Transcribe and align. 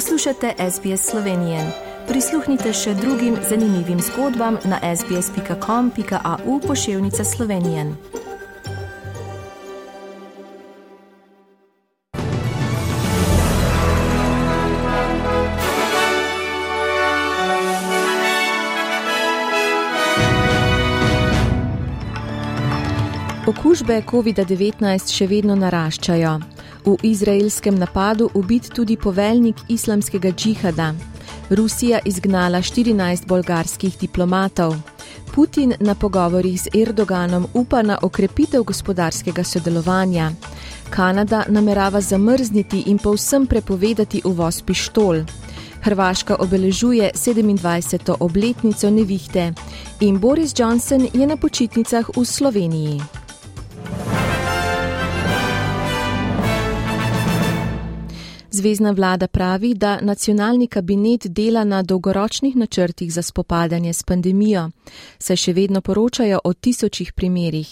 Poslušate 0.00 0.54
SBS 0.70 1.10
Slovenije. 1.10 1.72
Prisluhnite 2.08 2.72
še 2.72 2.94
drugim 2.94 3.34
zanimivim 3.48 3.98
zgodbam 4.00 4.56
na 4.64 4.78
sbsp.com.au 4.96 6.60
pošiljka 6.60 7.24
Slovenije. 7.24 7.84
Okužbe 23.46 24.02
COVID-19 24.06 25.12
še 25.12 25.26
vedno 25.26 25.54
naraščajo. 25.60 26.38
V 26.84 26.96
izraelskem 27.02 27.74
napadu 27.74 28.30
ubit 28.34 28.68
tudi 28.74 28.96
poveljnik 28.96 29.56
islamskega 29.68 30.32
džihada. 30.32 30.94
Rusija 31.50 31.98
izgnala 32.04 32.58
14 32.58 33.26
bolgarskih 33.26 33.98
diplomatov. 34.00 34.76
Putin 35.34 35.74
na 35.80 35.94
pogovorih 35.94 36.60
z 36.60 36.68
Erdoganom 36.74 37.46
upa 37.54 37.82
na 37.82 37.98
okrepitev 38.02 38.62
gospodarskega 38.62 39.44
sodelovanja. 39.44 40.32
Kanada 40.90 41.44
namerava 41.48 42.00
zamrzniti 42.00 42.82
in 42.86 42.98
povsem 42.98 43.46
prepovedati 43.46 44.22
uvoz 44.24 44.62
pištol. 44.62 45.22
Hrvaška 45.82 46.36
obeležuje 46.38 47.10
27. 47.14 48.16
obletnico 48.20 48.90
nevihte 48.90 49.52
in 50.00 50.18
Boris 50.18 50.54
Johnson 50.58 51.08
je 51.14 51.26
na 51.26 51.36
počitnicah 51.36 52.10
v 52.16 52.24
Sloveniji. 52.24 53.19
Zvezdna 58.60 58.90
vlada 58.90 59.26
pravi, 59.26 59.74
da 59.74 59.98
nacionalni 60.00 60.66
kabinet 60.66 61.26
dela 61.26 61.64
na 61.64 61.82
dolgoročnih 61.82 62.56
načrtih 62.56 63.12
za 63.12 63.22
spopadanje 63.22 63.92
s 63.92 64.02
pandemijo, 64.02 64.66
saj 65.18 65.36
še 65.36 65.52
vedno 65.56 65.80
poročajo 65.80 66.40
o 66.44 66.52
tisočih 66.52 67.12
primerjih. 67.12 67.70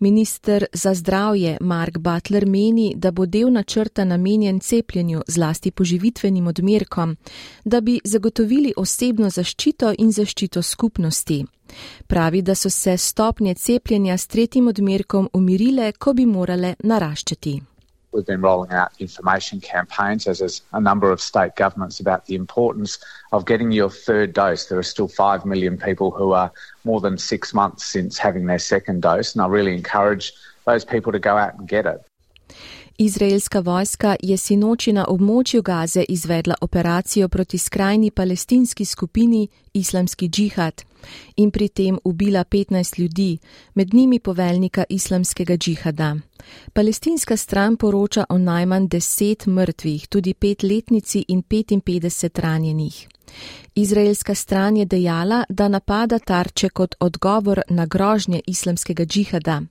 Ministr 0.00 0.64
za 0.72 0.94
zdravje 0.94 1.58
Mark 1.60 1.98
Butler 1.98 2.46
meni, 2.46 2.94
da 2.96 3.10
bo 3.10 3.26
del 3.26 3.52
načrta 3.52 4.04
namenjen 4.04 4.60
cepljenju 4.60 5.20
zlasti 5.28 5.70
poživitvenim 5.70 6.46
odmerkom, 6.46 7.16
da 7.64 7.80
bi 7.80 7.98
zagotovili 8.04 8.72
osebno 8.76 9.30
zaščito 9.30 9.92
in 9.98 10.12
zaščito 10.12 10.62
skupnosti. 10.62 11.44
Pravi, 12.06 12.42
da 12.42 12.54
so 12.54 12.70
se 12.70 12.96
stopnje 12.96 13.54
cepljenja 13.54 14.16
s 14.16 14.26
tretjim 14.26 14.72
odmerkom 14.72 15.28
umirile, 15.32 15.92
ko 15.92 16.14
bi 16.14 16.26
morale 16.26 16.74
naraščati. 16.78 17.73
We've 18.14 18.24
been 18.24 18.40
rolling 18.40 18.70
out 18.70 18.92
information 19.00 19.60
campaigns, 19.60 20.28
as 20.28 20.40
is 20.40 20.62
a 20.72 20.80
number 20.80 21.10
of 21.10 21.20
state 21.20 21.56
governments, 21.56 22.00
about 22.00 22.26
the 22.26 22.36
importance 22.36 22.98
of 23.32 23.44
getting 23.44 23.72
your 23.72 23.90
third 23.90 24.32
dose. 24.32 24.66
There 24.66 24.78
are 24.78 24.90
still 24.94 25.08
5 25.08 25.44
million 25.44 25.76
people 25.76 26.10
who 26.10 26.32
are 26.32 26.50
more 26.84 27.00
than 27.00 27.18
six 27.18 27.52
months 27.52 27.84
since 27.84 28.16
having 28.16 28.46
their 28.46 28.60
second 28.60 29.02
dose, 29.02 29.34
and 29.34 29.42
I 29.42 29.48
really 29.48 29.74
encourage 29.74 30.32
those 30.64 30.84
people 30.84 31.12
to 31.12 31.18
go 31.18 31.36
out 31.36 31.58
and 31.58 31.68
get 31.68 31.86
it. 31.86 32.00
Izraelska 32.98 33.60
vojska 33.60 34.16
je 34.22 34.36
sinoči 34.36 34.92
na 34.92 35.04
območju 35.08 35.62
Gaze 35.62 36.04
izvedla 36.08 36.54
operacijo 36.60 37.28
proti 37.28 37.58
skrajni 37.58 38.10
palestinski 38.10 38.84
skupini 38.84 39.48
Islamski 39.72 40.28
džihad 40.28 40.82
in 41.36 41.50
pri 41.50 41.68
tem 41.68 41.98
ubila 42.04 42.44
15 42.44 42.98
ljudi, 42.98 43.38
med 43.74 43.94
njimi 43.94 44.18
poveljnika 44.18 44.84
islamskega 44.88 45.56
džihada. 45.56 46.16
Palestinska 46.72 47.36
stran 47.36 47.76
poroča 47.76 48.24
o 48.28 48.38
najmanj 48.38 48.88
10 48.88 49.48
mrtvih, 49.48 50.06
tudi 50.08 50.34
petletnici 50.34 51.24
in 51.28 51.42
55 51.42 52.40
ranjenih. 52.40 53.08
Izraelska 53.74 54.34
stran 54.34 54.76
je 54.76 54.84
dejala, 54.84 55.44
da 55.48 55.68
napada 55.68 56.18
tarče 56.18 56.68
kot 56.68 56.94
odgovor 57.00 57.60
na 57.68 57.86
grožnje 57.86 58.40
islamskega 58.46 59.04
džihada. 59.04 59.62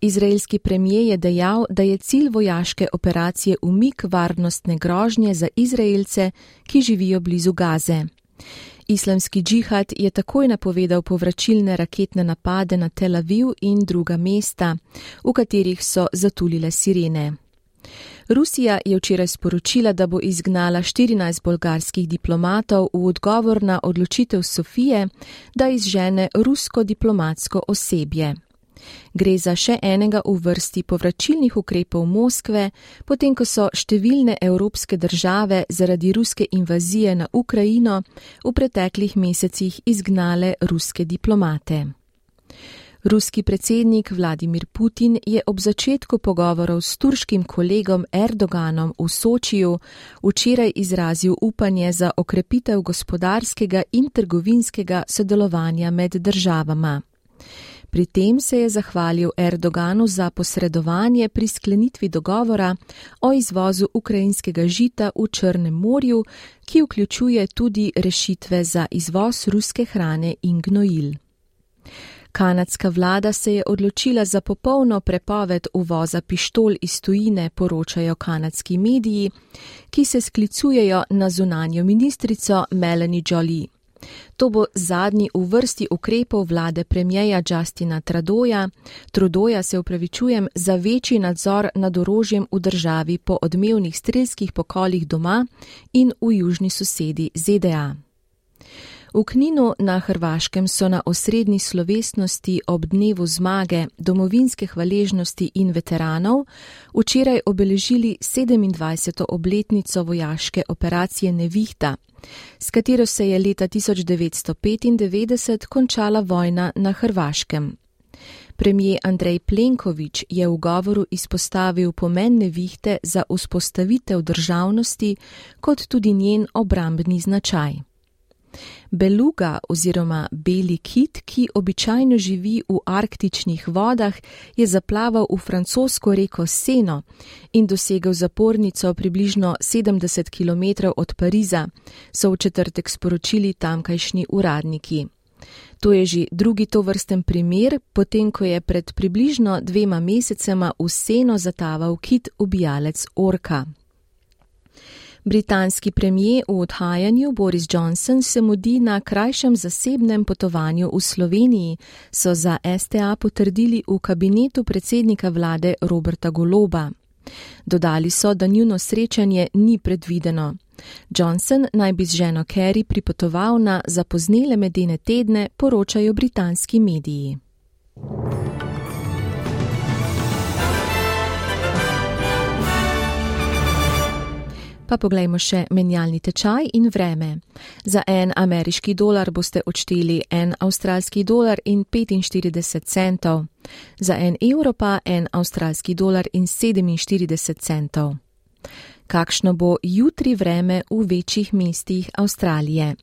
Izraelski 0.00 0.58
premijer 0.58 1.06
je 1.06 1.16
dejal, 1.16 1.64
da 1.70 1.82
je 1.82 1.96
cilj 1.96 2.28
vojaške 2.28 2.88
operacije 2.92 3.56
umik 3.62 4.04
varnostne 4.04 4.76
grožnje 4.76 5.34
za 5.34 5.48
Izraelce, 5.56 6.30
ki 6.66 6.82
živijo 6.82 7.20
blizu 7.20 7.52
Gaze. 7.52 8.04
Islamski 8.90 9.42
džihad 9.42 9.92
je 9.96 10.10
takoj 10.10 10.48
napovedal 10.48 11.02
povračilne 11.02 11.76
raketne 11.76 12.24
napade 12.24 12.76
na 12.76 12.88
Tel 12.88 13.16
Aviv 13.16 13.46
in 13.60 13.84
druga 13.84 14.16
mesta, 14.16 14.76
v 15.24 15.32
katerih 15.32 15.84
so 15.84 16.06
zatulile 16.12 16.70
sirene. 16.70 17.32
Rusija 18.28 18.78
je 18.84 18.96
včeraj 18.96 19.26
sporočila, 19.26 19.92
da 19.92 20.06
bo 20.06 20.20
izgnala 20.22 20.78
14 20.78 21.42
bolgarskih 21.44 22.08
diplomatov 22.08 22.88
v 22.92 23.06
odgovor 23.06 23.62
na 23.62 23.80
odločitev 23.82 24.42
Sofije, 24.42 25.08
da 25.54 25.68
izžene 25.68 26.28
rusko 26.34 26.84
diplomatsko 26.84 27.62
osebje. 27.68 28.34
Gre 29.14 29.38
za 29.38 29.54
še 29.56 29.78
enega 29.82 30.22
v 30.24 30.34
vrsti 30.44 30.82
povračilnih 30.82 31.56
ukrepov 31.56 32.06
Moskve, 32.06 32.70
potem 33.04 33.34
ko 33.34 33.44
so 33.44 33.68
številne 33.72 34.38
evropske 34.40 34.96
države 34.96 35.64
zaradi 35.68 36.12
ruske 36.12 36.46
invazije 36.50 37.14
na 37.14 37.28
Ukrajino 37.32 38.02
v 38.44 38.52
preteklih 38.52 39.16
mesecih 39.16 39.80
izgnale 39.86 40.54
ruske 40.60 41.04
diplomate. 41.04 41.86
Ruski 43.04 43.42
predsednik 43.42 44.10
Vladimir 44.10 44.66
Putin 44.66 45.18
je 45.26 45.40
ob 45.46 45.60
začetku 45.60 46.18
pogovorov 46.18 46.80
s 46.82 46.96
turškim 46.96 47.44
kolegom 47.44 48.04
Erdoganom 48.12 48.92
v 48.98 49.08
Sočiju 49.08 49.78
včeraj 50.22 50.72
izrazil 50.74 51.36
upanje 51.40 51.92
za 51.92 52.10
okrepitev 52.16 52.82
gospodarskega 52.82 53.82
in 53.92 54.10
trgovinskega 54.10 55.02
sodelovanja 55.08 55.90
med 55.90 56.10
državama. 56.10 57.02
Pri 57.90 58.06
tem 58.06 58.40
se 58.40 58.58
je 58.58 58.68
zahvalil 58.68 59.30
Erdoganu 59.36 60.06
za 60.06 60.30
posredovanje 60.30 61.28
pri 61.28 61.48
sklenitvi 61.48 62.08
dogovora 62.08 62.76
o 63.20 63.32
izvozu 63.32 63.88
ukrajinskega 63.94 64.68
žita 64.68 65.10
v 65.16 65.28
Črnem 65.32 65.74
morju, 65.74 66.24
ki 66.64 66.82
vključuje 66.82 67.46
tudi 67.46 67.92
rešitve 67.96 68.64
za 68.64 68.86
izvoz 68.90 69.48
ruske 69.48 69.84
hrane 69.84 70.34
in 70.42 70.60
gnojil. 70.60 71.14
Kanadska 72.32 72.88
vlada 72.88 73.32
se 73.32 73.54
je 73.54 73.62
odločila 73.66 74.24
za 74.24 74.40
popolno 74.40 75.00
prepoved 75.00 75.66
uvoza 75.74 76.20
pištol 76.20 76.74
iz 76.82 77.00
tujine, 77.00 77.50
poročajo 77.50 78.14
kanadski 78.14 78.78
mediji, 78.78 79.30
ki 79.90 80.04
se 80.04 80.20
sklicujejo 80.20 81.04
na 81.10 81.30
zunanjo 81.30 81.84
ministrico 81.84 82.64
Melanie 82.70 83.22
Jolie. 83.30 83.77
To 84.36 84.50
bo 84.50 84.64
zadnji 84.74 85.28
v 85.34 85.44
vrsti 85.46 85.86
ukrepov 85.90 86.48
vlade 86.48 86.84
premijeja 86.84 87.42
Justina 87.50 88.00
Tradoja. 88.00 88.68
Trudoja 89.10 89.62
se 89.62 89.78
upravičujem 89.78 90.48
za 90.54 90.76
večji 90.76 91.18
nadzor 91.18 91.68
nad 91.74 91.96
orožjem 91.96 92.46
v 92.52 92.60
državi 92.60 93.18
po 93.18 93.38
odmevnih 93.42 93.96
strelskih 93.96 94.52
pokolih 94.52 95.06
doma 95.08 95.46
in 95.92 96.12
v 96.20 96.32
južni 96.32 96.70
sosedi 96.70 97.30
ZDA. 97.34 98.07
V 99.14 99.24
Kninu 99.24 99.72
na 99.78 99.98
Hrvaškem 99.98 100.68
so 100.68 100.88
na 100.88 101.02
osrednji 101.06 101.58
slovesnosti 101.58 102.60
ob 102.66 102.86
dnevu 102.86 103.26
zmage, 103.26 103.86
domovinske 103.98 104.66
hvaležnosti 104.66 105.50
in 105.54 105.72
veteranov 105.72 106.44
včeraj 106.92 107.40
obeležili 107.46 108.18
27. 108.20 109.24
obletnico 109.28 110.02
vojaške 110.02 110.62
operacije 110.68 111.32
Nevihta, 111.32 111.96
s 112.58 112.70
katero 112.70 113.06
se 113.06 113.28
je 113.28 113.38
leta 113.38 113.68
1995 113.68 115.66
končala 115.66 116.20
vojna 116.20 116.72
na 116.76 116.92
Hrvaškem. 116.92 117.76
Premijer 118.56 118.98
Andrej 119.04 119.38
Plenković 119.38 120.24
je 120.28 120.48
v 120.48 120.56
govoru 120.56 121.06
izpostavil 121.10 121.92
pomen 121.92 122.38
Nevihte 122.38 122.96
za 123.02 123.22
vzpostavitev 123.36 124.22
državnosti 124.22 125.16
kot 125.60 125.86
tudi 125.86 126.12
njen 126.12 126.46
obrambni 126.54 127.20
značaj. 127.20 127.87
Beluga 128.90 129.58
oziroma 129.68 130.28
beli 130.32 130.78
kit, 130.78 131.20
ki 131.24 131.48
običajno 131.54 132.18
živi 132.18 132.62
v 132.68 132.78
arktičnih 132.86 133.68
vodah, 133.68 134.14
je 134.56 134.66
zaplaval 134.66 135.26
v 135.30 135.38
francosko 135.38 136.14
reko 136.14 136.46
Seno 136.46 137.02
in 137.52 137.66
dosegel 137.66 138.12
zapornico 138.12 138.94
približno 138.94 139.56
70 139.60 140.30
km 140.30 140.88
od 140.96 141.14
Pariza, 141.14 141.68
so 142.12 142.30
v 142.30 142.36
četrtek 142.36 142.88
sporočili 142.88 143.52
tamkajšnji 143.54 144.26
uradniki. 144.28 145.06
To 145.80 145.92
je 145.92 146.06
že 146.06 146.26
drugi 146.32 146.66
to 146.66 146.82
vrsten 146.82 147.22
primer, 147.22 147.78
potem 147.92 148.30
ko 148.30 148.44
je 148.44 148.60
pred 148.60 148.92
približno 148.92 149.60
dvema 149.62 150.00
mesecema 150.00 150.72
v 150.78 150.88
Seno 150.88 151.38
zataval 151.38 151.96
kit 151.96 152.28
ubijalec 152.38 153.06
Orka. 153.14 153.66
Britanski 155.28 155.90
premijer 155.90 156.44
v 156.48 156.60
odhajanju 156.60 157.32
Boris 157.32 157.66
Johnson 157.70 158.22
se 158.22 158.42
mudi 158.42 158.80
na 158.80 159.00
krajšem 159.00 159.56
zasebnem 159.56 160.24
potovanju 160.24 160.90
v 160.92 161.00
Sloveniji, 161.00 161.76
so 162.10 162.34
za 162.34 162.58
STA 162.78 163.16
potrdili 163.16 163.82
v 163.88 163.98
kabinetu 163.98 164.64
predsednika 164.64 165.28
vlade 165.28 165.74
Roberta 165.80 166.30
Goloba. 166.30 166.90
Dodali 167.66 168.10
so, 168.10 168.34
da 168.34 168.46
njuno 168.46 168.78
srečanje 168.78 169.46
ni 169.54 169.78
predvideno. 169.78 170.56
Johnson 171.18 171.66
naj 171.72 171.92
bi 171.92 172.04
z 172.04 172.16
ženo 172.16 172.44
Kerry 172.44 172.84
pripotoval 172.84 173.58
na 173.58 173.80
zapoznele 173.86 174.56
medene 174.56 174.96
tedne, 174.96 175.48
poročajo 175.56 176.12
britanski 176.12 176.80
mediji. 176.80 177.38
Pa 184.88 184.96
poglejmo 184.96 185.36
še 185.38 185.66
menjalni 185.70 186.20
tečaj 186.20 186.70
in 186.72 186.88
vreme. 186.88 187.40
Za 187.84 188.02
en 188.06 188.32
ameriški 188.36 188.94
dolar 188.94 189.30
boste 189.30 189.60
odšteli 189.66 190.22
en 190.30 190.54
avstralski 190.60 191.24
dolar 191.24 191.60
in 191.64 191.84
45 191.84 192.86
centov, 192.88 193.44
za 194.00 194.16
en 194.16 194.36
evro 194.40 194.72
pa 194.72 194.98
en 195.04 195.28
avstralski 195.32 195.94
dolar 195.94 196.24
in 196.32 196.46
47 196.46 197.60
centov. 197.60 198.16
Kakšno 199.06 199.52
bo 199.52 199.76
jutri 199.82 200.34
vreme 200.34 200.82
v 200.90 201.04
večjih 201.04 201.54
mestih 201.54 202.10
Avstralije? 202.14 202.96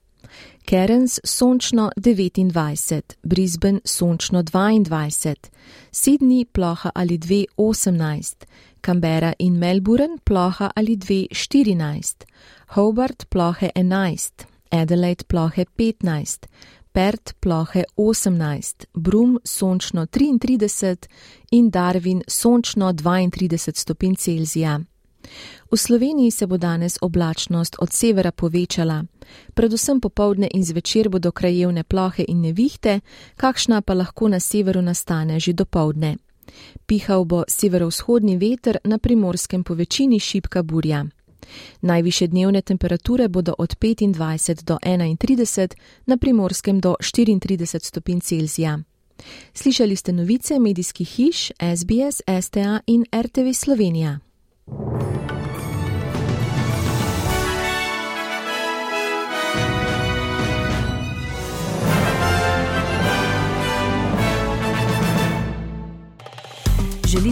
Cairns 0.65 1.19
sončno 1.23 1.91
29, 1.95 3.01
Brisbane 3.23 3.79
sončno 3.83 4.43
22, 4.43 5.35
Sydney 5.91 6.45
ploha 6.45 6.89
ali 6.95 7.17
2 7.17 7.45
18, 7.57 8.45
Canberra 8.81 9.33
in 9.39 9.57
Melbourne 9.57 10.17
ploha 10.23 10.71
ali 10.75 10.95
2 10.95 11.27
14, 11.31 12.25
Hobart 12.67 13.25
plohe 13.29 13.69
11, 13.75 14.31
Adelaide 14.71 15.23
plohe 15.27 15.65
15, 15.65 16.47
Perth 16.91 17.33
plohe 17.39 17.83
18, 17.97 18.85
Brum 18.93 19.39
sončno 19.43 20.05
33 20.05 21.07
in 21.51 21.69
Darwin 21.69 22.21
sončno 22.27 22.93
32 22.93 23.75
stopinj 23.75 24.15
Celzija. 24.15 24.79
V 25.71 25.77
Sloveniji 25.77 26.31
se 26.31 26.47
bo 26.47 26.57
danes 26.57 26.97
oblačnost 27.01 27.75
od 27.79 27.93
severa 27.93 28.31
povečala, 28.31 29.03
predvsem 29.53 29.99
popovdne 29.99 30.47
in 30.53 30.63
zvečer 30.63 31.09
bodo 31.09 31.31
krajevne 31.31 31.83
plohe 31.83 32.25
in 32.27 32.41
nevihte, 32.41 32.99
kakšna 33.35 33.81
pa 33.81 33.93
lahko 33.93 34.27
na 34.27 34.39
severu 34.39 34.81
nastane 34.81 35.39
že 35.39 35.53
do 35.53 35.65
povdne. 35.65 36.17
Pihal 36.85 37.25
bo 37.25 37.43
severovzhodni 37.47 38.37
veter, 38.37 38.77
na 38.83 38.97
primorskem 38.97 39.63
po 39.63 39.73
večini 39.73 40.19
šipka 40.19 40.63
burja. 40.63 41.05
Najviše 41.81 42.27
dnevne 42.27 42.61
temperature 42.61 43.27
bodo 43.27 43.53
od 43.57 43.75
25 43.75 44.63
do 44.63 44.77
31, 44.83 45.75
na 46.05 46.17
primorskem 46.17 46.79
do 46.79 46.95
34 46.99 47.83
stopinj 47.83 48.19
Celzija. 48.19 48.79
Slišali 49.53 49.95
ste 49.95 50.11
novice 50.11 50.59
medijskih 50.59 51.07
hiš 51.07 51.51
SBS, 51.77 52.21
STA 52.41 52.79
in 52.87 53.05
RTV 53.13 53.51
Slovenija. 53.53 54.19